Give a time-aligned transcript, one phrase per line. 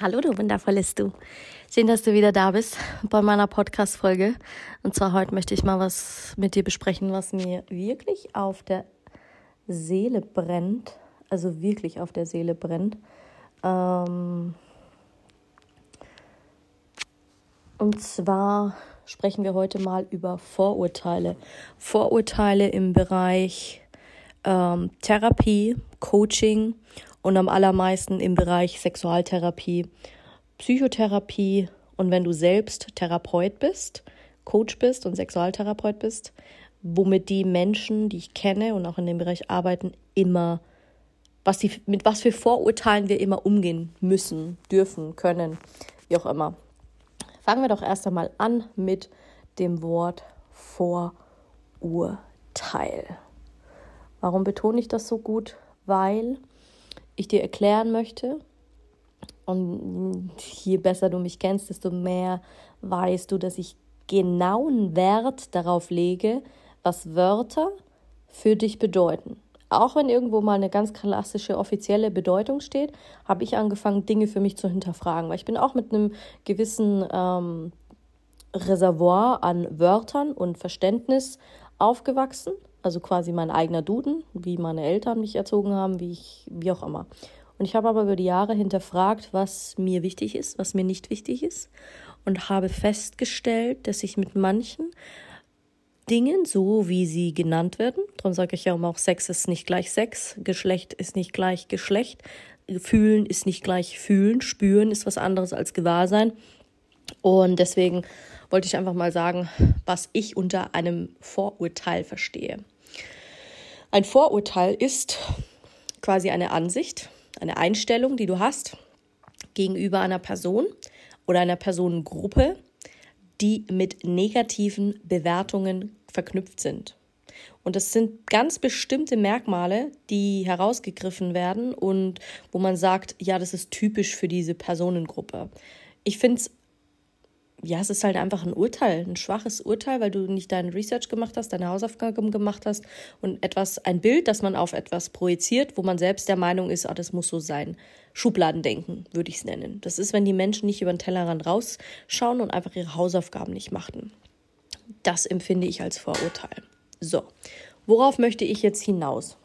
[0.00, 1.10] Hallo, du wundervolles Du.
[1.68, 4.36] Schön, dass du wieder da bist bei meiner Podcast-Folge.
[4.84, 8.84] Und zwar heute möchte ich mal was mit dir besprechen, was mir wirklich auf der
[9.66, 10.96] Seele brennt.
[11.30, 12.96] Also wirklich auf der Seele brennt.
[13.64, 14.54] Ähm
[17.78, 21.34] und zwar sprechen wir heute mal über Vorurteile.
[21.76, 23.82] Vorurteile im Bereich
[24.44, 26.74] ähm, Therapie, Coaching
[27.22, 29.86] und am allermeisten im Bereich Sexualtherapie,
[30.58, 34.02] Psychotherapie und wenn du selbst Therapeut bist,
[34.44, 36.32] Coach bist und Sexualtherapeut bist,
[36.82, 40.60] womit die Menschen, die ich kenne und auch in dem Bereich arbeiten, immer,
[41.44, 45.58] was die, mit was für Vorurteilen wir immer umgehen müssen, dürfen, können,
[46.08, 46.54] wie auch immer.
[47.42, 49.10] Fangen wir doch erst einmal an mit
[49.58, 52.18] dem Wort Vorurteil.
[54.20, 55.56] Warum betone ich das so gut?
[55.88, 56.38] Weil
[57.16, 58.38] ich dir erklären möchte.
[59.44, 60.30] Und
[60.62, 62.42] je besser du mich kennst, desto mehr
[62.82, 66.42] weißt du, dass ich genauen Wert darauf lege,
[66.82, 67.70] was Wörter
[68.26, 69.36] für dich bedeuten.
[69.70, 72.92] Auch wenn irgendwo mal eine ganz klassische offizielle Bedeutung steht,
[73.26, 76.12] habe ich angefangen, Dinge für mich zu hinterfragen, weil ich bin auch mit einem
[76.44, 77.72] gewissen ähm,
[78.54, 81.38] Reservoir an Wörtern und Verständnis
[81.78, 86.70] aufgewachsen also quasi mein eigener Duden, wie meine Eltern mich erzogen haben, wie ich, wie
[86.70, 87.06] auch immer.
[87.58, 91.10] Und ich habe aber über die Jahre hinterfragt, was mir wichtig ist, was mir nicht
[91.10, 91.70] wichtig ist
[92.24, 94.90] und habe festgestellt, dass ich mit manchen
[96.08, 99.66] Dingen, so wie sie genannt werden, darum sage ich ja immer auch, Sex ist nicht
[99.66, 102.22] gleich Sex, Geschlecht ist nicht gleich Geschlecht,
[102.78, 106.32] Fühlen ist nicht gleich Fühlen, Spüren ist was anderes als Gewahrsein.
[107.22, 108.02] Und deswegen
[108.50, 109.48] wollte ich einfach mal sagen,
[109.86, 112.58] was ich unter einem Vorurteil verstehe.
[113.90, 115.18] Ein Vorurteil ist
[116.00, 117.10] quasi eine Ansicht,
[117.40, 118.76] eine Einstellung, die du hast
[119.54, 120.66] gegenüber einer Person
[121.26, 122.56] oder einer Personengruppe,
[123.40, 126.96] die mit negativen Bewertungen verknüpft sind.
[127.62, 132.20] Und das sind ganz bestimmte Merkmale, die herausgegriffen werden und
[132.50, 135.50] wo man sagt, ja, das ist typisch für diese Personengruppe.
[136.04, 136.50] Ich finde es
[137.62, 141.08] ja, es ist halt einfach ein Urteil, ein schwaches Urteil, weil du nicht deine Research
[141.08, 142.84] gemacht hast, deine Hausaufgaben gemacht hast
[143.20, 146.86] und etwas, ein Bild, das man auf etwas projiziert, wo man selbst der Meinung ist,
[146.86, 147.76] ah, das muss so sein.
[148.12, 149.80] Schubladendenken, würde ich es nennen.
[149.80, 153.72] Das ist, wenn die Menschen nicht über den Tellerrand rausschauen und einfach ihre Hausaufgaben nicht
[153.72, 154.12] machten.
[155.02, 156.62] Das empfinde ich als Vorurteil.
[157.00, 157.24] So,
[157.86, 159.36] worauf möchte ich jetzt hinaus?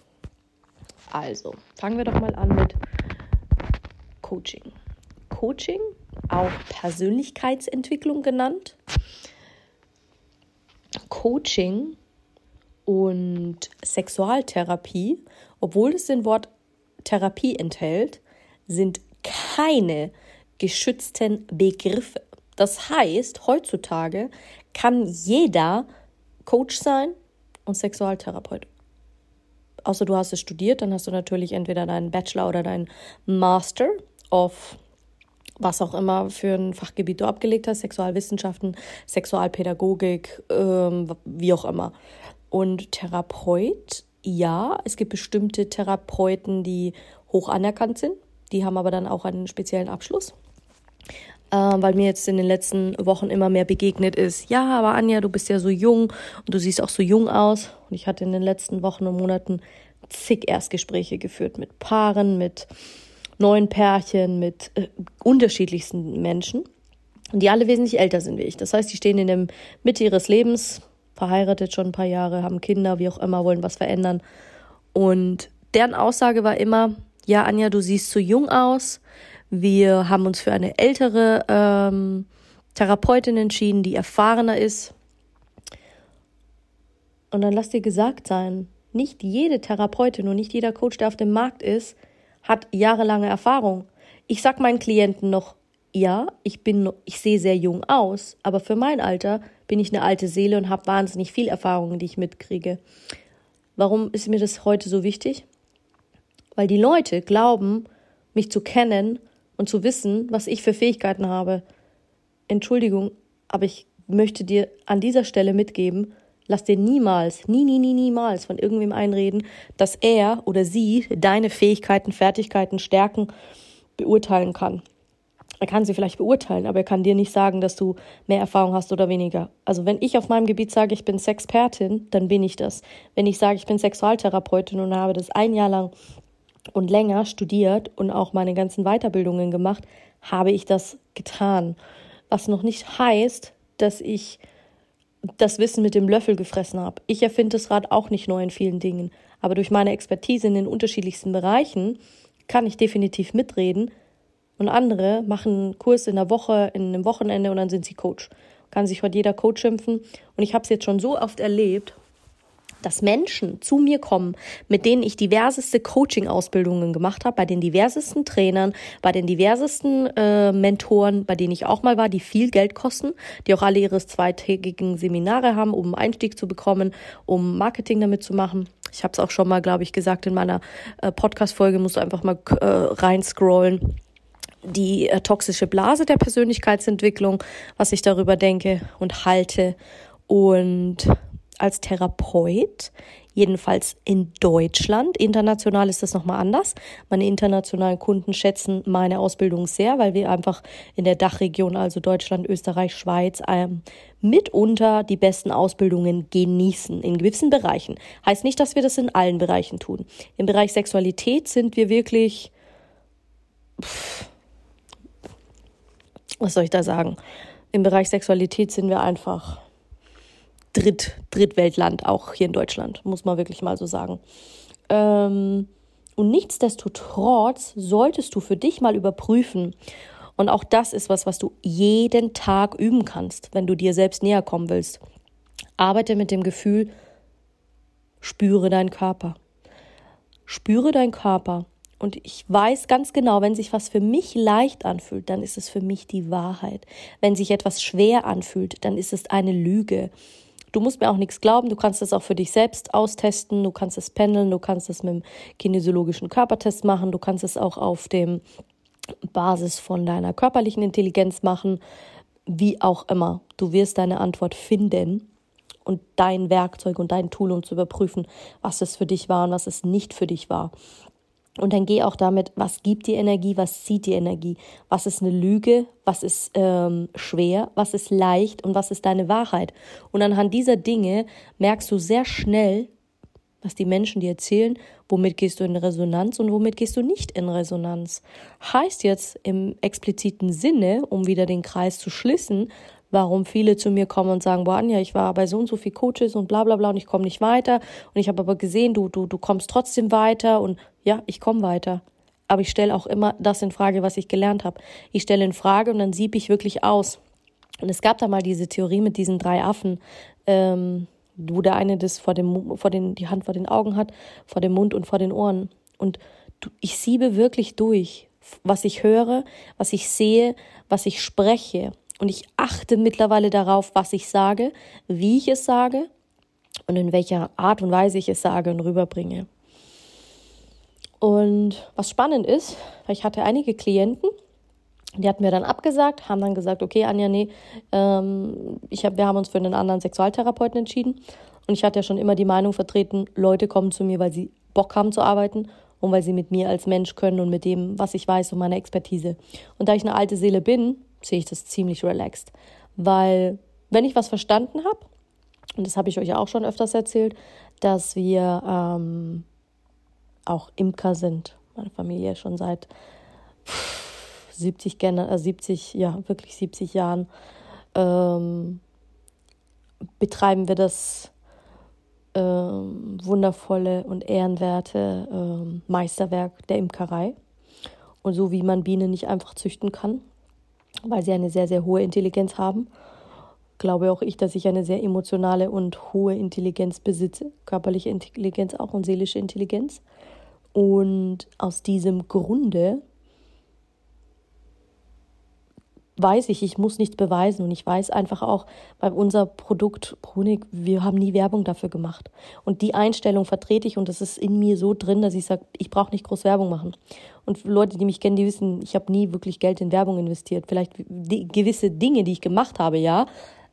[1.12, 2.74] Also, fangen wir doch mal an mit
[4.22, 4.72] Coaching.
[5.30, 5.82] Coaching
[6.30, 8.76] auch Persönlichkeitsentwicklung genannt.
[11.10, 11.98] Coaching
[12.86, 15.24] und Sexualtherapie,
[15.60, 16.50] obwohl es den Wort
[17.04, 18.22] Therapie enthält,
[18.68, 20.12] sind keine
[20.58, 22.22] geschützten Begriffe.
[22.56, 24.30] Das heißt, heutzutage
[24.74, 25.88] kann jeder
[26.46, 27.14] Coach sein
[27.66, 28.68] und Sexualtherapeut.
[29.84, 32.90] Außer du hast es studiert, dann hast du natürlich entweder deinen Bachelor oder deinen
[33.26, 33.90] Master
[34.30, 34.78] of
[35.64, 38.76] was auch immer für ein Fachgebiet du abgelegt hast, Sexualwissenschaften,
[39.08, 41.94] Sexualpädagogik, ähm, wie auch immer.
[42.50, 46.94] Und Therapeut, ja, es gibt bestimmte Therapeuten, die
[47.32, 48.14] hoch anerkannt sind,
[48.52, 50.34] die haben aber dann auch einen speziellen Abschluss.
[51.52, 55.22] Äh, weil mir jetzt in den letzten Wochen immer mehr begegnet ist, ja, aber Anja,
[55.22, 56.12] du bist ja so jung
[56.46, 57.70] und du siehst auch so jung aus.
[57.90, 59.62] Und ich hatte in den letzten Wochen und Monaten
[60.10, 62.68] zig Erstgespräche geführt mit Paaren, mit
[63.38, 64.88] neuen Pärchen, mit äh,
[65.24, 66.64] unterschiedlichsten Menschen,
[67.32, 68.58] die alle wesentlich älter sind wie ich.
[68.58, 69.48] Das heißt, die stehen in der
[69.84, 70.82] Mitte ihres Lebens,
[71.16, 74.22] verheiratet schon ein paar Jahre, haben Kinder, wie auch immer, wollen was verändern.
[74.94, 79.00] Und deren Aussage war immer, ja, Anja, du siehst zu jung aus.
[79.50, 82.26] Wir haben uns für eine ältere ähm,
[82.74, 84.94] Therapeutin entschieden, die erfahrener ist.
[87.32, 91.16] Und dann lass dir gesagt sein, nicht jede Therapeutin und nicht jeder Coach, der auf
[91.16, 91.96] dem Markt ist,
[92.44, 93.86] hat jahrelange Erfahrung.
[94.28, 95.56] Ich sag meinen Klienten noch,
[95.94, 100.02] ja, ich bin, ich sehe sehr jung aus, aber für mein Alter bin ich eine
[100.02, 102.80] alte Seele und habe wahnsinnig viel Erfahrung, die ich mitkriege.
[103.76, 105.46] Warum ist mir das heute so wichtig?
[106.56, 107.86] Weil die Leute glauben,
[108.34, 109.20] mich zu kennen
[109.58, 111.64] und zu wissen, was ich für Fähigkeiten habe.
[112.48, 113.12] Entschuldigung,
[113.48, 116.14] aber ich möchte dir an dieser Stelle mitgeben,
[116.48, 119.44] lass dir niemals, nie, nie, nie, niemals von irgendwem einreden,
[119.78, 123.28] dass er oder sie deine Fähigkeiten, Fertigkeiten, Stärken
[123.98, 124.82] beurteilen kann.
[125.60, 127.96] Er kann sie vielleicht beurteilen, aber er kann dir nicht sagen, dass du
[128.28, 129.50] mehr Erfahrung hast oder weniger.
[129.64, 132.82] Also wenn ich auf meinem Gebiet sage, ich bin Sexpertin, dann bin ich das.
[133.16, 135.92] Wenn ich sage, ich bin Sexualtherapeutin und habe das ein Jahr lang
[136.74, 139.86] und länger studiert und auch meine ganzen Weiterbildungen gemacht,
[140.22, 141.76] habe ich das getan.
[142.30, 144.40] Was noch nicht heißt, dass ich
[145.38, 147.02] das Wissen mit dem Löffel gefressen habe.
[147.08, 149.12] Ich erfinde das Rad auch nicht neu in vielen Dingen.
[149.42, 152.00] Aber durch meine Expertise in den unterschiedlichsten Bereichen
[152.48, 153.92] kann ich definitiv mitreden.
[154.58, 157.94] Und andere machen einen Kurs in der Woche, in einem Wochenende und dann sind sie
[157.94, 158.30] Coach.
[158.70, 160.02] Kann sich heute jeder Coach schimpfen.
[160.36, 161.96] Und ich habe es jetzt schon so oft erlebt,
[162.86, 164.36] dass Menschen zu mir kommen,
[164.68, 170.52] mit denen ich diverseste Coaching-Ausbildungen gemacht habe, bei den diversesten Trainern, bei den diversesten äh,
[170.52, 173.14] Mentoren, bei denen ich auch mal war, die viel Geld kosten,
[173.48, 176.94] die auch alle ihre zweitägigen Seminare haben, um Einstieg zu bekommen,
[177.26, 178.70] um Marketing damit zu machen.
[178.92, 180.62] Ich habe es auch schon mal, glaube ich, gesagt in meiner
[181.02, 183.96] äh, Podcast-Folge, musst du einfach mal äh, reinscrollen
[184.64, 187.44] die äh, toxische Blase der Persönlichkeitsentwicklung,
[187.78, 189.76] was ich darüber denke und halte.
[190.28, 191.08] Und
[191.64, 192.92] als Therapeut,
[193.34, 195.16] jedenfalls in Deutschland.
[195.16, 196.76] International ist das nochmal anders.
[197.10, 200.62] Meine internationalen Kunden schätzen meine Ausbildung sehr, weil wir einfach
[200.96, 203.82] in der Dachregion, also Deutschland, Österreich, Schweiz, ähm,
[204.20, 207.96] mitunter die besten Ausbildungen genießen in gewissen Bereichen.
[208.26, 210.06] Heißt nicht, dass wir das in allen Bereichen tun.
[210.36, 212.52] Im Bereich Sexualität sind wir wirklich,
[213.82, 214.28] pff,
[216.40, 217.16] was soll ich da sagen?
[217.72, 219.63] Im Bereich Sexualität sind wir einfach
[220.74, 224.20] Dritt, Drittweltland, auch hier in Deutschland, muss man wirklich mal so sagen.
[224.90, 225.68] Ähm,
[226.16, 229.76] und nichtsdestotrotz solltest du für dich mal überprüfen.
[230.36, 234.24] Und auch das ist was, was du jeden Tag üben kannst, wenn du dir selbst
[234.24, 235.00] näher kommen willst.
[235.78, 236.90] Arbeite mit dem Gefühl,
[238.20, 239.36] spüre deinen Körper.
[240.46, 241.66] Spüre deinen Körper.
[242.00, 245.70] Und ich weiß ganz genau, wenn sich was für mich leicht anfühlt, dann ist es
[245.70, 246.86] für mich die Wahrheit.
[247.22, 250.10] Wenn sich etwas schwer anfühlt, dann ist es eine Lüge.
[250.74, 253.72] Du musst mir auch nichts glauben, du kannst es auch für dich selbst austesten, du
[253.72, 255.24] kannst es pendeln, du kannst es mit dem
[255.60, 258.42] kinesiologischen Körpertest machen, du kannst es auch auf dem
[259.34, 261.80] Basis von deiner körperlichen Intelligenz machen,
[262.48, 263.42] wie auch immer.
[263.56, 265.30] Du wirst deine Antwort finden
[265.84, 268.28] und dein Werkzeug und dein Tool, um zu überprüfen,
[268.64, 270.72] was es für dich war und was es nicht für dich war.
[271.60, 274.58] Und dann geh auch damit, was gibt dir Energie, was zieht dir Energie,
[274.90, 279.30] was ist eine Lüge, was ist ähm, schwer, was ist leicht und was ist deine
[279.30, 279.72] Wahrheit.
[280.12, 281.28] Und anhand dieser Dinge
[281.60, 282.88] merkst du sehr schnell,
[283.62, 284.78] was die Menschen dir erzählen,
[285.08, 288.24] womit gehst du in Resonanz und womit gehst du nicht in Resonanz.
[288.62, 292.72] Heißt jetzt im expliziten Sinne, um wieder den Kreis zu schließen,
[293.14, 295.78] warum viele zu mir kommen und sagen, boah, Anja, ich war bei so und so
[295.78, 297.80] viel Coaches und bla bla bla und ich komme nicht weiter.
[298.14, 301.62] Und ich habe aber gesehen, du, du, du kommst trotzdem weiter und ja, ich komme
[301.62, 302.02] weiter.
[302.48, 304.82] Aber ich stelle auch immer das in Frage, was ich gelernt habe.
[305.12, 307.20] Ich stelle in Frage und dann sieb ich wirklich aus.
[307.82, 310.00] Und es gab da mal diese Theorie mit diesen drei Affen,
[310.48, 314.12] ähm, wo der eine das vor dem, vor den, die Hand vor den Augen hat,
[314.46, 315.70] vor dem Mund und vor den Ohren.
[315.98, 316.20] Und
[316.60, 318.28] du, ich siebe wirklich durch,
[318.64, 319.44] was ich höre,
[319.78, 320.56] was ich sehe,
[320.90, 321.92] was ich spreche.
[322.20, 324.72] Und ich achte mittlerweile darauf, was ich sage,
[325.08, 326.10] wie ich es sage
[326.88, 329.48] und in welcher Art und Weise ich es sage und rüberbringe.
[331.20, 332.78] Und was spannend ist,
[333.08, 334.30] ich hatte einige Klienten,
[335.16, 337.50] die hatten mir dann abgesagt, haben dann gesagt, okay, Anja, nee,
[337.92, 341.22] ähm, ich hab, wir haben uns für einen anderen Sexualtherapeuten entschieden.
[341.68, 344.52] Und ich hatte ja schon immer die Meinung vertreten, Leute kommen zu mir, weil sie
[344.74, 345.70] Bock haben zu arbeiten
[346.02, 348.60] und weil sie mit mir als Mensch können und mit dem, was ich weiß und
[348.60, 349.38] meiner Expertise.
[349.78, 352.52] Und da ich eine alte Seele bin, sehe ich das ziemlich relaxed.
[352.96, 353.58] Weil,
[353.90, 355.00] wenn ich was verstanden habe,
[355.76, 357.36] und das habe ich euch ja auch schon öfters erzählt,
[357.80, 359.44] dass wir ähm,
[360.46, 361.56] auch Imker sind.
[361.76, 362.88] Meine Familie schon seit
[364.52, 367.28] 70, äh, 70 ja, wirklich 70 Jahren
[367.96, 368.80] ähm,
[370.20, 371.32] betreiben wir das
[372.36, 377.36] ähm, wundervolle und ehrenwerte ähm, Meisterwerk der Imkerei.
[378.22, 380.22] Und so wie man Bienen nicht einfach züchten kann,
[381.04, 382.88] weil sie eine sehr, sehr hohe Intelligenz haben.
[383.78, 388.94] Glaube auch ich, dass ich eine sehr emotionale und hohe Intelligenz besitze, körperliche Intelligenz auch
[388.94, 390.02] und seelische Intelligenz.
[390.72, 393.02] Und aus diesem Grunde
[396.18, 398.66] weiß ich, ich muss nichts beweisen und ich weiß einfach auch,
[399.00, 402.30] bei unser Produkt Brunig, wir haben nie Werbung dafür gemacht.
[402.64, 405.66] Und die Einstellung vertrete ich und das ist in mir so drin, dass ich sage,
[405.78, 406.96] ich brauche nicht groß Werbung machen.
[407.46, 410.66] Und Leute, die mich kennen, die wissen, ich habe nie wirklich Geld in Werbung investiert.
[410.68, 413.26] Vielleicht gewisse Dinge, die ich gemacht habe, ja,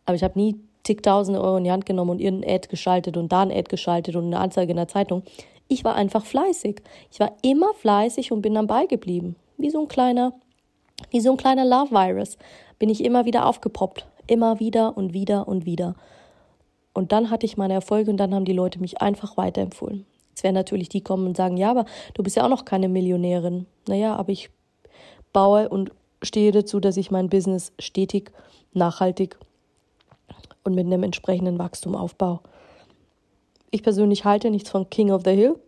[0.07, 3.31] aber ich habe nie zigtausende Euro in die Hand genommen und irgendein Ad geschaltet und
[3.31, 5.23] da ein Ad geschaltet und eine Anzeige in der Zeitung.
[5.69, 6.83] Ich war einfach fleißig.
[7.13, 9.37] Ich war immer fleißig und bin dann beigeblieben.
[9.57, 10.33] Wie so ein kleiner
[11.11, 12.37] wie so ein kleiner Love Virus
[12.79, 14.07] bin ich immer wieder aufgepoppt.
[14.27, 15.95] Immer wieder und wieder und wieder.
[16.93, 20.07] Und dann hatte ich meine Erfolge und dann haben die Leute mich einfach weiterempfohlen.
[20.31, 22.89] Jetzt werden natürlich die kommen und sagen, ja, aber du bist ja auch noch keine
[22.89, 23.67] Millionärin.
[23.89, 24.51] Naja, aber ich
[25.33, 25.93] baue und
[26.23, 28.33] stehe dazu, dass ich mein Business stetig,
[28.73, 29.39] nachhaltig
[30.65, 32.41] und mit einem entsprechenden Wachstum aufbaue.
[33.71, 35.59] Ich persönlich halte nichts von King of the Hill.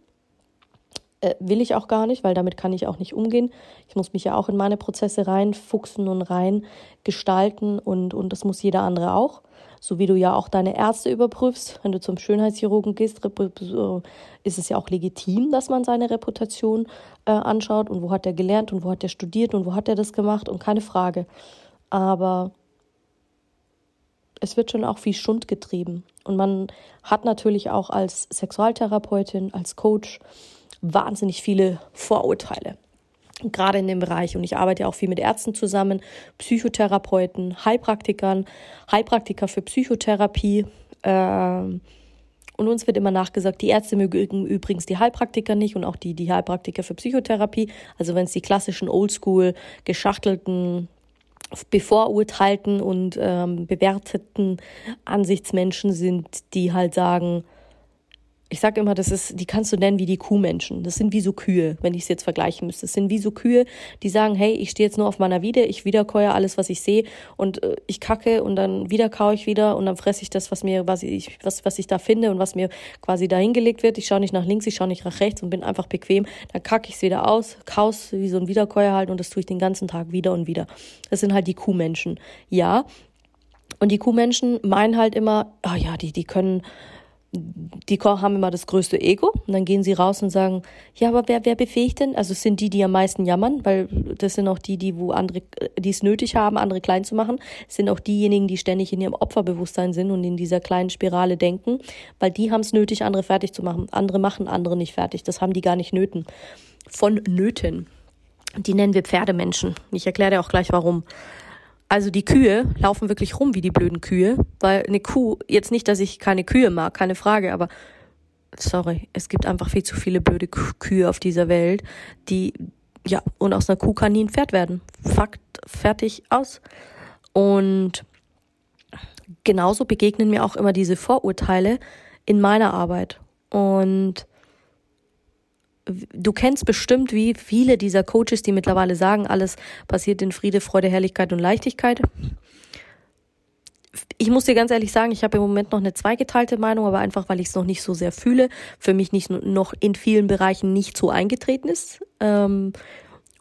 [1.23, 3.53] Äh, will ich auch gar nicht, weil damit kann ich auch nicht umgehen.
[3.89, 6.65] Ich muss mich ja auch in meine Prozesse reinfuchsen und rein
[7.05, 9.41] gestalten und, und das muss jeder andere auch.
[9.81, 13.21] So wie du ja auch deine Ärzte überprüfst, wenn du zum Schönheitschirurgen gehst,
[14.45, 16.87] ist es ja auch legitim, dass man seine Reputation
[17.25, 19.89] äh, anschaut und wo hat er gelernt und wo hat er studiert und wo hat
[19.89, 21.27] er das gemacht und keine Frage.
[21.91, 22.53] Aber
[24.41, 26.05] es wird schon auch viel Schund getrieben.
[26.25, 26.69] Und man
[27.05, 30.21] hat natürlich auch als Sexualtherapeutin, als Coach,
[30.83, 32.77] wahnsinnig viele Vorurteile.
[33.45, 34.37] Gerade in dem Bereich.
[34.37, 36.01] Und ich arbeite ja auch viel mit Ärzten zusammen,
[36.39, 38.45] Psychotherapeuten, Heilpraktikern,
[38.91, 40.67] Heilpraktiker für Psychotherapie.
[41.03, 41.81] Ähm,
[42.57, 46.15] und uns wird immer nachgesagt, die Ärzte mögen übrigens die Heilpraktiker nicht und auch die,
[46.15, 47.73] die Heilpraktiker für Psychotherapie.
[47.99, 50.89] Also wenn es die klassischen Oldschool geschachtelten
[51.71, 54.59] bevorurteilten und ähm, bewerteten
[55.05, 57.45] Ansichtsmenschen sind, die halt sagen,
[58.53, 60.83] ich sage immer, das ist, die kannst du nennen wie die Kuhmenschen.
[60.83, 62.83] Das sind wie so Kühe, wenn ich es jetzt vergleichen müsste.
[62.83, 63.65] Das sind wie so Kühe,
[64.03, 66.83] die sagen, hey, ich stehe jetzt nur auf meiner Wiede, ich wiederkäue alles, was ich
[66.83, 67.05] sehe
[67.39, 70.51] und äh, ich kacke und dann wieder kaue ich wieder und dann fresse ich das,
[70.51, 72.69] was mir, was ich, was, was ich da finde und was mir
[73.01, 73.97] quasi da hingelegt wird.
[73.97, 76.27] Ich schaue nicht nach links, ich schaue nicht nach rechts und bin einfach bequem.
[76.53, 79.41] Dann kacke ich es wieder aus, kaus wie so ein Wiederkäuer halt und das tue
[79.41, 80.67] ich den ganzen Tag wieder und wieder.
[81.09, 82.21] Das sind halt die Kuhmenschen.
[82.51, 82.85] Ja,
[83.79, 86.63] und die Kuhmenschen meinen halt immer, ah oh ja, die, die können
[87.35, 90.63] die haben immer das größte Ego und dann gehen sie raus und sagen,
[90.95, 92.15] ja, aber wer, wer befähigt denn?
[92.15, 95.13] Also es sind die, die am meisten jammern, weil das sind auch die, die, wo
[95.13, 95.41] andere,
[95.79, 97.39] die es nötig haben, andere klein zu machen.
[97.67, 101.39] Es sind auch diejenigen, die ständig in ihrem Opferbewusstsein sind und in dieser kleinen Spirale
[101.39, 101.79] denken,
[102.21, 103.87] weil die haben es nötig, andere fertig zu machen.
[103.93, 105.23] Andere machen andere nicht fertig.
[105.23, 106.27] Das haben die gar nicht nöten.
[106.89, 107.87] Von Nöten.
[108.59, 109.75] Die nennen wir Pferdemenschen.
[109.91, 111.05] Ich erkläre dir auch gleich warum.
[111.93, 115.89] Also die Kühe laufen wirklich rum wie die blöden Kühe, weil eine Kuh, jetzt nicht,
[115.89, 117.69] dass ich keine Kühe mag, keine Frage, aber
[118.59, 121.83] sorry, es gibt einfach viel zu viele blöde Kühe auf dieser Welt,
[122.31, 122.55] die,
[123.07, 124.81] ja, und aus einer Kuh kann nie ein Pferd werden.
[125.05, 126.63] Fakt, fertig, aus.
[127.35, 128.07] Und
[129.45, 131.79] genauso begegnen mir auch immer diese Vorurteile
[132.25, 133.21] in meiner Arbeit.
[133.51, 134.27] Und
[135.85, 139.57] du kennst bestimmt, wie viele dieser Coaches, die mittlerweile sagen, alles
[139.89, 142.01] passiert in Friede, Freude, Herrlichkeit und Leichtigkeit.
[144.17, 146.99] Ich muss dir ganz ehrlich sagen, ich habe im Moment noch eine zweigeteilte Meinung, aber
[146.99, 148.49] einfach, weil ich es noch nicht so sehr fühle,
[148.79, 152.01] für mich nicht noch in vielen Bereichen nicht so eingetreten ist.
[152.21, 152.73] Ähm,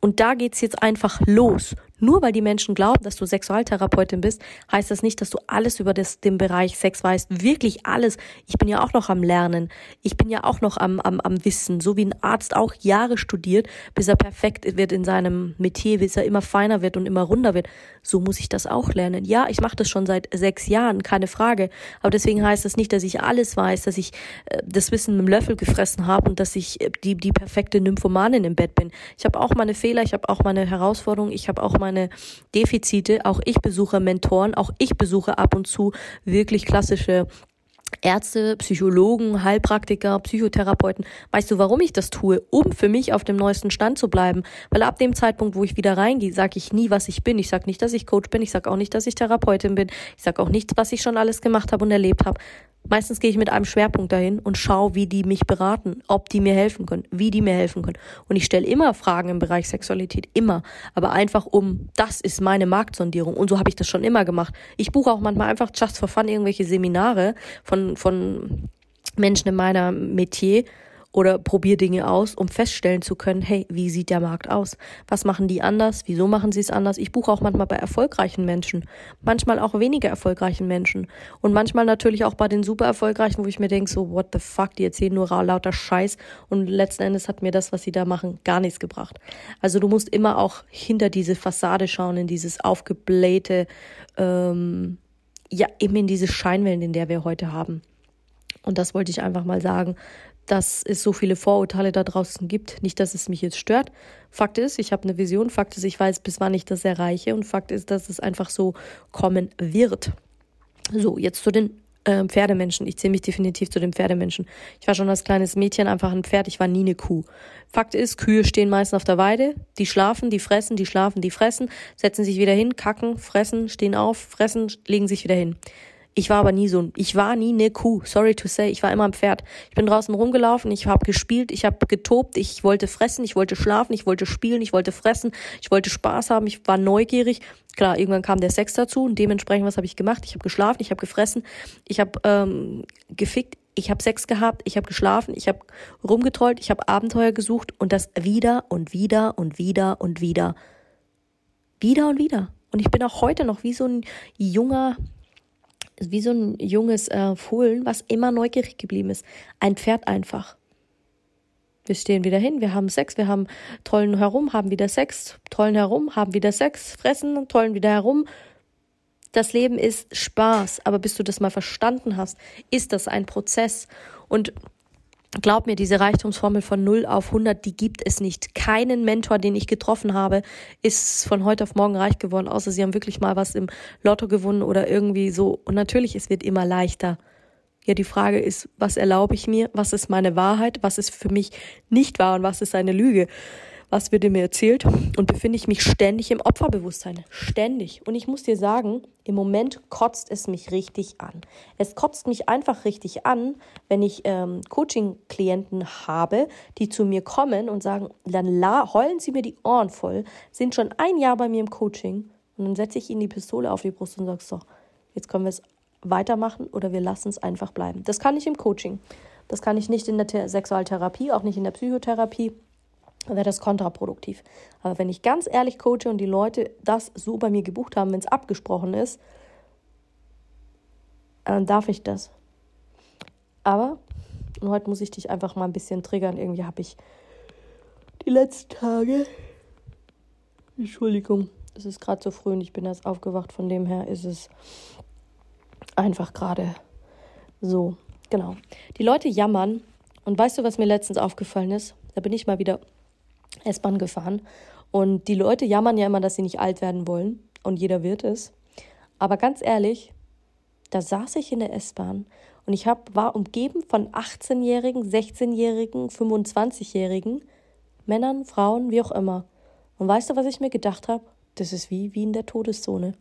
[0.02, 1.76] und da geht's jetzt einfach los.
[2.02, 4.42] Nur weil die Menschen glauben, dass du Sexualtherapeutin bist,
[4.72, 7.42] heißt das nicht, dass du alles über das, den Bereich Sex weißt.
[7.44, 8.18] Wirklich alles.
[8.48, 9.70] Ich bin ja auch noch am Lernen.
[10.02, 11.80] Ich bin ja auch noch am, am, am Wissen.
[11.80, 16.18] So wie ein Arzt auch Jahre studiert, bis er perfekt wird in seinem Metier, bis
[16.18, 17.68] er immer feiner wird und immer runder wird.
[18.02, 19.24] So muss ich das auch lernen.
[19.24, 21.70] Ja, ich mache das schon seit sechs Jahren, keine Frage.
[22.02, 24.12] Aber deswegen heißt das nicht, dass ich alles weiß, dass ich
[24.46, 27.80] äh, das Wissen mit dem Löffel gefressen habe und dass ich äh, die, die perfekte
[27.80, 28.92] Nymphomanin im Bett bin.
[29.20, 32.10] Ich habe auch meine Fehler, ich habe auch meine Herausforderungen, ich habe auch meine meine
[32.56, 33.26] Defizite.
[33.26, 35.92] Auch ich besuche Mentoren, auch ich besuche ab und zu
[36.24, 37.28] wirklich klassische
[38.02, 41.06] Ärzte, Psychologen, Heilpraktiker, Psychotherapeuten.
[41.32, 42.42] Weißt du, warum ich das tue?
[42.50, 44.44] Um für mich auf dem neuesten Stand zu bleiben.
[44.70, 47.38] Weil ab dem Zeitpunkt, wo ich wieder reingehe, sage ich nie, was ich bin.
[47.38, 48.42] Ich sage nicht, dass ich Coach bin.
[48.42, 49.88] Ich sage auch nicht, dass ich Therapeutin bin.
[50.16, 52.40] Ich sage auch nicht, was ich schon alles gemacht habe und erlebt habe.
[52.90, 56.42] Meistens gehe ich mit einem Schwerpunkt dahin und schaue, wie die mich beraten, ob die
[56.42, 57.98] mir helfen können, wie die mir helfen können.
[58.28, 60.64] Und ich stelle immer Fragen im Bereich Sexualität, immer.
[60.94, 63.36] Aber einfach um, das ist meine Marktsondierung.
[63.36, 64.54] Und so habe ich das schon immer gemacht.
[64.78, 68.70] Ich buche auch manchmal einfach just for fun irgendwelche Seminare von, von
[69.16, 70.64] Menschen in meiner Metier
[71.14, 74.78] oder probiere Dinge aus, um feststellen zu können, hey, wie sieht der Markt aus?
[75.08, 76.04] Was machen die anders?
[76.06, 76.98] Wieso machen sie es anders?
[76.98, 78.86] Ich buche auch manchmal bei erfolgreichen Menschen,
[79.22, 81.08] manchmal auch weniger erfolgreichen Menschen
[81.42, 84.40] und manchmal natürlich auch bei den super erfolgreichen, wo ich mir denke, so, what the
[84.40, 86.18] fuck, die erzählen nur lauter Scheiß
[86.50, 89.20] und letzten Endes hat mir das, was sie da machen, gar nichts gebracht.
[89.60, 93.68] Also du musst immer auch hinter diese Fassade schauen, in dieses aufgeblähte,
[94.18, 94.98] ähm,
[95.50, 97.82] ja, eben in diese Scheinwellen, in der wir heute haben.
[98.64, 99.96] Und das wollte ich einfach mal sagen,
[100.46, 102.82] dass es so viele Vorurteile da draußen gibt.
[102.84, 103.92] Nicht, dass es mich jetzt stört.
[104.30, 105.50] Fakt ist, ich habe eine Vision.
[105.50, 107.34] Fakt ist, ich weiß, bis wann ich das erreiche.
[107.34, 108.74] Und Fakt ist, dass es einfach so
[109.12, 110.12] kommen wird.
[110.94, 112.88] So, jetzt zu den äh, Pferdemenschen.
[112.88, 114.48] Ich zähle mich definitiv zu den Pferdemenschen.
[114.80, 116.48] Ich war schon als kleines Mädchen einfach ein Pferd.
[116.48, 117.24] Ich war nie eine Kuh.
[117.72, 119.56] Fakt ist, Kühe stehen meistens auf der Weide.
[119.78, 123.96] Die schlafen, die fressen, die schlafen, die fressen, setzen sich wieder hin, kacken, fressen, stehen
[123.96, 125.56] auf, fressen, legen sich wieder hin.
[126.14, 128.02] Ich war aber nie so ein, ich war nie eine Kuh.
[128.04, 129.44] Sorry to say, ich war immer ein Pferd.
[129.70, 133.56] Ich bin draußen rumgelaufen, ich habe gespielt, ich habe getobt, ich wollte fressen, ich wollte
[133.56, 137.40] schlafen, ich wollte spielen, ich wollte fressen, ich wollte Spaß haben, ich war neugierig.
[137.78, 140.24] Klar, irgendwann kam der Sex dazu und dementsprechend, was habe ich gemacht?
[140.26, 141.44] Ich habe geschlafen, ich habe gefressen,
[141.88, 145.60] ich habe ähm, gefickt, ich habe Sex gehabt, ich habe geschlafen, ich habe
[146.04, 150.56] rumgetrollt, ich habe Abenteuer gesucht und das wieder und wieder und wieder und wieder.
[151.80, 152.50] Wieder und wieder.
[152.74, 154.02] Und ich bin auch heute noch wie so ein
[154.38, 154.98] junger
[156.10, 159.26] wie so ein junges äh, Fohlen, was immer neugierig geblieben ist.
[159.60, 160.58] Ein Pferd einfach.
[161.86, 163.48] Wir stehen wieder hin, wir haben Sex, wir haben
[163.84, 168.26] tollen herum, haben wieder Sex, tollen herum, haben wieder Sex, fressen, tollen wieder herum.
[169.32, 172.38] Das Leben ist Spaß, aber bis du das mal verstanden hast,
[172.70, 173.88] ist das ein Prozess.
[174.28, 174.54] Und
[175.40, 178.54] Glaub mir, diese Reichtumsformel von 0 auf 100, die gibt es nicht.
[178.54, 180.42] Keinen Mentor, den ich getroffen habe,
[180.82, 183.68] ist von heute auf morgen reich geworden, außer sie haben wirklich mal was im
[184.04, 185.62] Lotto gewonnen oder irgendwie so.
[185.64, 187.18] Und natürlich, es wird immer leichter.
[187.86, 189.70] Ja, die Frage ist, was erlaube ich mir?
[189.74, 190.80] Was ist meine Wahrheit?
[190.82, 191.52] Was ist für mich
[191.90, 193.28] nicht wahr und was ist eine Lüge?
[193.92, 197.24] Was wird mir erzählt und befinde ich mich ständig im Opferbewusstsein.
[197.30, 198.08] Ständig.
[198.08, 201.42] Und ich muss dir sagen, im Moment kotzt es mich richtig an.
[201.78, 203.56] Es kotzt mich einfach richtig an,
[203.90, 209.34] wenn ich ähm, Coaching-Klienten habe, die zu mir kommen und sagen, dann la heulen sie
[209.34, 212.98] mir die Ohren voll, sind schon ein Jahr bei mir im Coaching und dann setze
[212.98, 214.60] ich ihnen die Pistole auf die Brust und sage, so,
[215.14, 215.62] jetzt können wir es
[216.02, 218.04] weitermachen oder wir lassen es einfach bleiben.
[218.06, 219.00] Das kann ich im Coaching.
[219.50, 222.54] Das kann ich nicht in der Sexualtherapie, auch nicht in der Psychotherapie
[223.36, 224.44] wäre das kontraproduktiv.
[224.84, 228.12] Aber wenn ich ganz ehrlich coache und die Leute das so bei mir gebucht haben,
[228.12, 229.20] wenn es abgesprochen ist,
[231.46, 232.32] dann darf ich das.
[233.64, 233.98] Aber,
[234.62, 236.98] heute muss ich dich einfach mal ein bisschen triggern, irgendwie habe ich
[238.26, 239.26] die letzten Tage,
[240.78, 244.26] Entschuldigung, es ist gerade so früh und ich bin erst aufgewacht, von dem her ist
[244.26, 244.50] es
[245.96, 246.76] einfach gerade
[247.62, 247.96] so.
[248.30, 248.56] Genau.
[248.98, 249.82] Die Leute jammern
[250.24, 251.96] und weißt du, was mir letztens aufgefallen ist?
[252.16, 252.80] Da bin ich mal wieder
[253.64, 254.42] S-Bahn gefahren.
[254.92, 257.40] Und die Leute jammern ja immer, dass sie nicht alt werden wollen.
[257.64, 258.52] Und jeder wird es.
[259.20, 260.12] Aber ganz ehrlich,
[260.90, 262.26] da saß ich in der S-Bahn
[262.66, 267.42] und ich hab, war umgeben von 18-Jährigen, 16-Jährigen, 25-Jährigen,
[268.06, 269.46] Männern, Frauen, wie auch immer.
[269.98, 271.24] Und weißt du, was ich mir gedacht habe?
[271.56, 273.14] Das ist wie, wie in der Todeszone.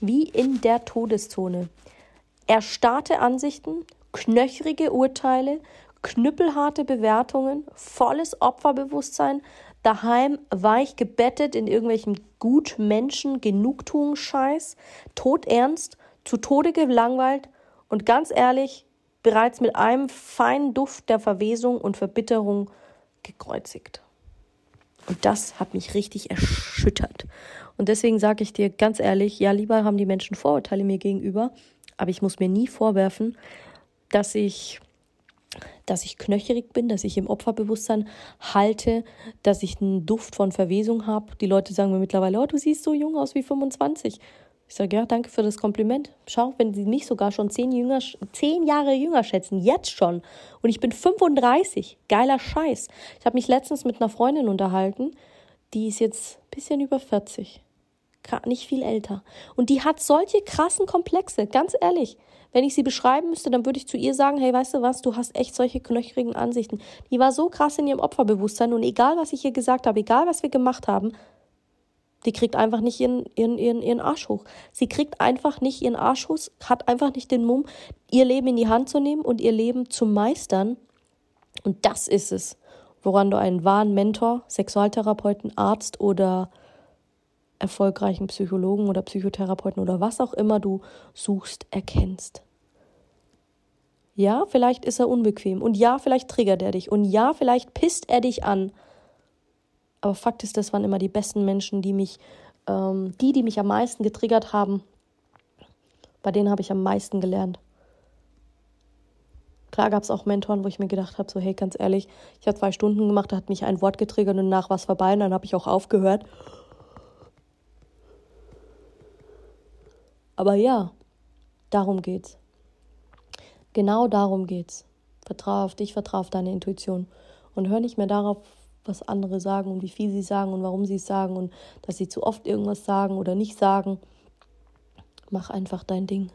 [0.00, 1.68] Wie in der Todeszone.
[2.46, 5.60] Erstarrte Ansichten, knöchrige Urteile,
[6.02, 9.42] knüppelharte Bewertungen, volles Opferbewusstsein,
[9.82, 14.76] daheim weich gebettet in irgendwelchem Gutmenschen, Genugtuungsscheiß,
[15.14, 17.48] todernst, zu Tode gelangweilt
[17.88, 18.84] und ganz ehrlich,
[19.22, 22.70] bereits mit einem feinen Duft der Verwesung und Verbitterung
[23.22, 24.02] gekreuzigt.
[25.06, 27.26] Und das hat mich richtig erschüttert.
[27.76, 31.52] Und deswegen sage ich dir ganz ehrlich, ja, lieber haben die Menschen Vorurteile mir gegenüber,
[31.96, 33.36] aber ich muss mir nie vorwerfen,
[34.10, 34.80] dass ich
[35.86, 38.08] dass ich knöcherig bin, dass ich im Opferbewusstsein
[38.40, 39.04] halte,
[39.42, 41.34] dass ich einen Duft von Verwesung habe.
[41.40, 44.18] Die Leute sagen mir mittlerweile, oh, du siehst so jung aus wie 25.
[44.68, 46.10] Ich sage, ja, danke für das Kompliment.
[46.26, 48.00] Schau, wenn sie mich sogar schon zehn, jünger,
[48.32, 50.20] zehn Jahre jünger schätzen, jetzt schon,
[50.60, 52.88] und ich bin 35, geiler Scheiß.
[53.18, 55.12] Ich habe mich letztens mit einer Freundin unterhalten,
[55.72, 57.62] die ist jetzt ein bisschen über 40
[58.46, 59.22] nicht viel älter.
[59.56, 62.16] Und die hat solche krassen Komplexe, ganz ehrlich.
[62.52, 65.02] Wenn ich sie beschreiben müsste, dann würde ich zu ihr sagen, hey, weißt du was,
[65.02, 66.80] du hast echt solche knöchrigen Ansichten.
[67.10, 70.26] Die war so krass in ihrem Opferbewusstsein und egal, was ich ihr gesagt habe, egal,
[70.26, 71.12] was wir gemacht haben,
[72.24, 74.44] die kriegt einfach nicht ihren, ihren, ihren, ihren Arsch hoch.
[74.72, 77.64] Sie kriegt einfach nicht ihren Arsch hoch, hat einfach nicht den Mumm,
[78.10, 80.76] ihr Leben in die Hand zu nehmen und ihr Leben zu meistern.
[81.64, 82.56] Und das ist es,
[83.02, 86.50] woran du einen wahren Mentor, Sexualtherapeuten, Arzt oder
[87.58, 90.80] erfolgreichen Psychologen oder Psychotherapeuten oder was auch immer du
[91.14, 92.42] suchst, erkennst.
[94.14, 95.62] Ja, vielleicht ist er unbequem.
[95.62, 96.90] Und ja, vielleicht triggert er dich.
[96.90, 98.72] Und ja, vielleicht pisst er dich an.
[100.00, 102.18] Aber Fakt ist, das waren immer die besten Menschen, die mich,
[102.66, 104.82] ähm, die, die mich am meisten getriggert haben.
[106.22, 107.60] Bei denen habe ich am meisten gelernt.
[109.70, 112.08] Klar gab es auch Mentoren, wo ich mir gedacht habe, so hey, ganz ehrlich,
[112.40, 115.12] ich habe zwei Stunden gemacht, da hat mich ein Wort getriggert und nach was vorbei
[115.12, 116.24] und dann habe ich auch aufgehört.
[120.38, 120.92] Aber ja,
[121.70, 122.38] darum geht's.
[123.72, 124.84] Genau darum geht's.
[125.26, 127.08] Vertraue auf dich, vertraue auf deine Intuition
[127.56, 128.38] und hör nicht mehr darauf,
[128.84, 131.96] was andere sagen und wie viel sie sagen und warum sie es sagen und dass
[131.96, 133.98] sie zu oft irgendwas sagen oder nicht sagen.
[135.30, 136.30] Mach einfach dein Ding.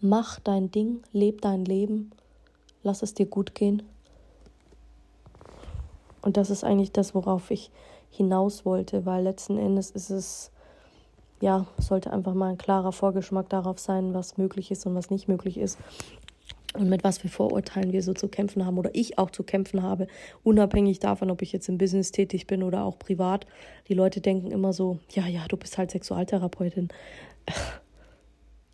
[0.00, 2.12] Mach dein Ding, leb dein Leben
[2.84, 3.82] lass es dir gut gehen.
[6.22, 7.70] Und das ist eigentlich das, worauf ich
[8.10, 10.52] hinaus wollte, weil letzten Endes ist es,
[11.40, 15.28] ja, sollte einfach mal ein klarer Vorgeschmack darauf sein, was möglich ist und was nicht
[15.28, 15.78] möglich ist.
[16.74, 19.82] Und mit was für Vorurteilen wir so zu kämpfen haben oder ich auch zu kämpfen
[19.82, 20.08] habe,
[20.42, 23.46] unabhängig davon, ob ich jetzt im Business tätig bin oder auch privat.
[23.88, 26.88] Die Leute denken immer so, ja, ja, du bist halt Sexualtherapeutin.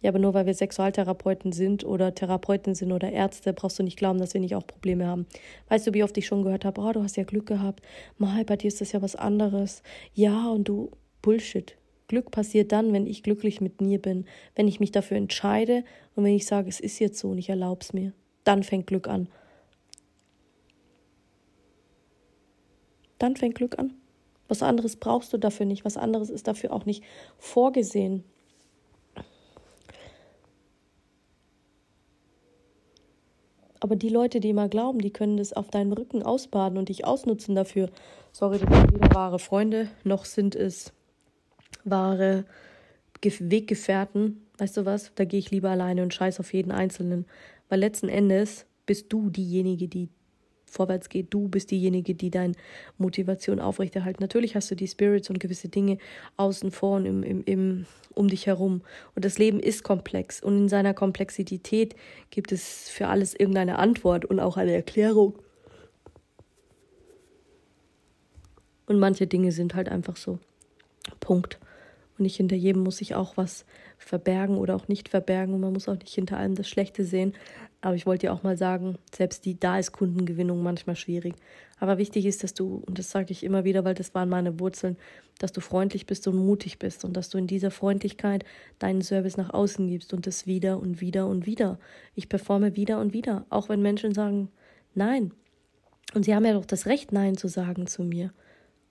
[0.02, 3.98] Ja, aber nur weil wir Sexualtherapeuten sind oder Therapeuten sind oder Ärzte, brauchst du nicht
[3.98, 5.26] glauben, dass wir nicht auch Probleme haben.
[5.68, 7.82] Weißt du, wie oft ich schon gehört habe, oh, du hast ja Glück gehabt.
[8.16, 9.82] Mal, bei dir ist das ja was anderes.
[10.14, 11.76] Ja, und du, Bullshit.
[12.10, 15.84] Glück passiert dann, wenn ich glücklich mit mir bin, wenn ich mich dafür entscheide
[16.16, 18.12] und wenn ich sage, es ist jetzt so und ich erlaube es mir.
[18.42, 19.28] Dann fängt Glück an.
[23.18, 23.94] Dann fängt Glück an.
[24.48, 25.84] Was anderes brauchst du dafür nicht.
[25.84, 27.04] Was anderes ist dafür auch nicht
[27.38, 28.24] vorgesehen.
[33.78, 37.04] Aber die Leute, die immer glauben, die können das auf deinen Rücken ausbaden und dich
[37.04, 37.88] ausnutzen dafür.
[38.32, 40.92] Sorry, das sind weder wahre Freunde, noch sind es
[41.84, 42.44] wahre
[43.22, 44.46] Weggefährten.
[44.58, 45.12] Weißt du was?
[45.14, 47.26] Da gehe ich lieber alleine und scheiß auf jeden Einzelnen.
[47.68, 50.08] Weil letzten Endes bist du diejenige, die
[50.70, 51.26] vorwärts geht.
[51.30, 52.54] Du bist diejenige, die deine
[52.96, 54.20] Motivation aufrechterhält.
[54.20, 55.98] Natürlich hast du die Spirits und gewisse Dinge
[56.36, 58.82] außen vor und im, im, im, um dich herum.
[59.14, 60.42] Und das Leben ist komplex.
[60.42, 61.94] Und in seiner Komplexität
[62.30, 65.38] gibt es für alles irgendeine Antwort und auch eine Erklärung.
[68.86, 70.38] Und manche Dinge sind halt einfach so.
[71.20, 71.58] Punkt.
[72.20, 73.64] Und nicht hinter jedem muss sich auch was
[73.96, 75.54] verbergen oder auch nicht verbergen.
[75.54, 77.32] Und man muss auch nicht hinter allem das Schlechte sehen.
[77.80, 81.34] Aber ich wollte dir auch mal sagen, selbst die, da ist Kundengewinnung manchmal schwierig.
[81.78, 84.60] Aber wichtig ist, dass du, und das sage ich immer wieder, weil das waren meine
[84.60, 84.98] Wurzeln,
[85.38, 88.44] dass du freundlich bist und mutig bist und dass du in dieser Freundlichkeit
[88.78, 91.78] deinen Service nach außen gibst und das wieder und wieder und wieder.
[92.14, 94.50] Ich performe wieder und wieder, auch wenn Menschen sagen,
[94.94, 95.32] nein.
[96.12, 98.30] Und sie haben ja doch das Recht, Nein zu sagen zu mir.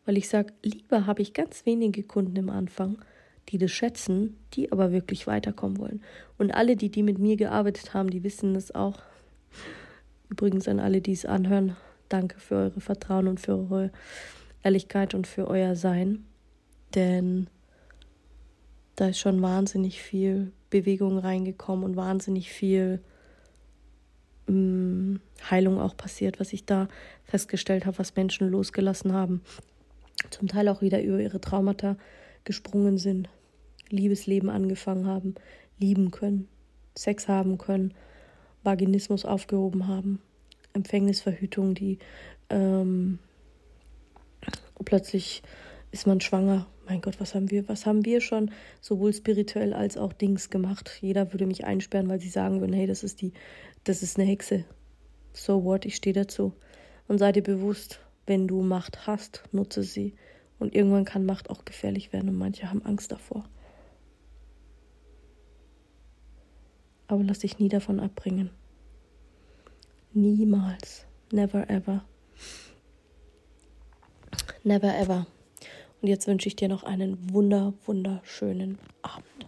[0.06, 2.98] Weil ich sage, lieber habe ich ganz wenige Kunden im Anfang,
[3.50, 6.02] die das schätzen, die aber wirklich weiterkommen wollen.
[6.38, 9.02] Und alle, die, die mit mir gearbeitet haben, die wissen das auch.
[10.30, 11.76] Übrigens an alle, die es anhören,
[12.08, 13.92] danke für eure Vertrauen und für eure
[14.64, 16.26] Ehrlichkeit und für euer Sein.
[16.94, 17.48] Denn
[18.96, 23.02] da ist schon wahnsinnig viel Bewegung reingekommen und wahnsinnig viel
[24.48, 26.88] mh, mm, Heilung auch passiert, was ich da
[27.24, 29.42] festgestellt habe, was Menschen losgelassen haben.
[30.30, 31.96] Zum Teil auch wieder über ihre Traumata
[32.44, 33.30] gesprungen sind.
[33.90, 35.36] Liebesleben angefangen haben,
[35.78, 36.48] lieben können,
[36.96, 37.94] Sex haben können,
[38.64, 40.22] Vaginismus aufgehoben haben,
[40.74, 42.00] Empfängnisverhütung, die
[42.50, 43.20] ähm,
[44.86, 45.44] plötzlich
[45.92, 46.68] ist man schwanger.
[46.88, 50.98] Mein Gott, was haben wir, was haben wir schon sowohl spirituell als auch Dings gemacht?
[51.02, 53.34] Jeder würde mich einsperren, weil sie sagen würden, hey, das ist die,
[53.84, 54.66] das ist eine Hexe.
[55.34, 56.54] So what, ich stehe dazu.
[57.08, 60.16] Und sei dir bewusst, wenn du Macht hast, nutze sie.
[60.58, 63.46] Und irgendwann kann Macht auch gefährlich werden und manche haben Angst davor.
[67.10, 68.52] Aber lass dich nie davon abbringen.
[70.14, 71.06] Niemals.
[71.32, 72.06] Never ever.
[74.64, 75.26] Never ever.
[76.02, 79.48] Und jetzt wünsche ich dir noch einen wunder, wunderschönen Abend.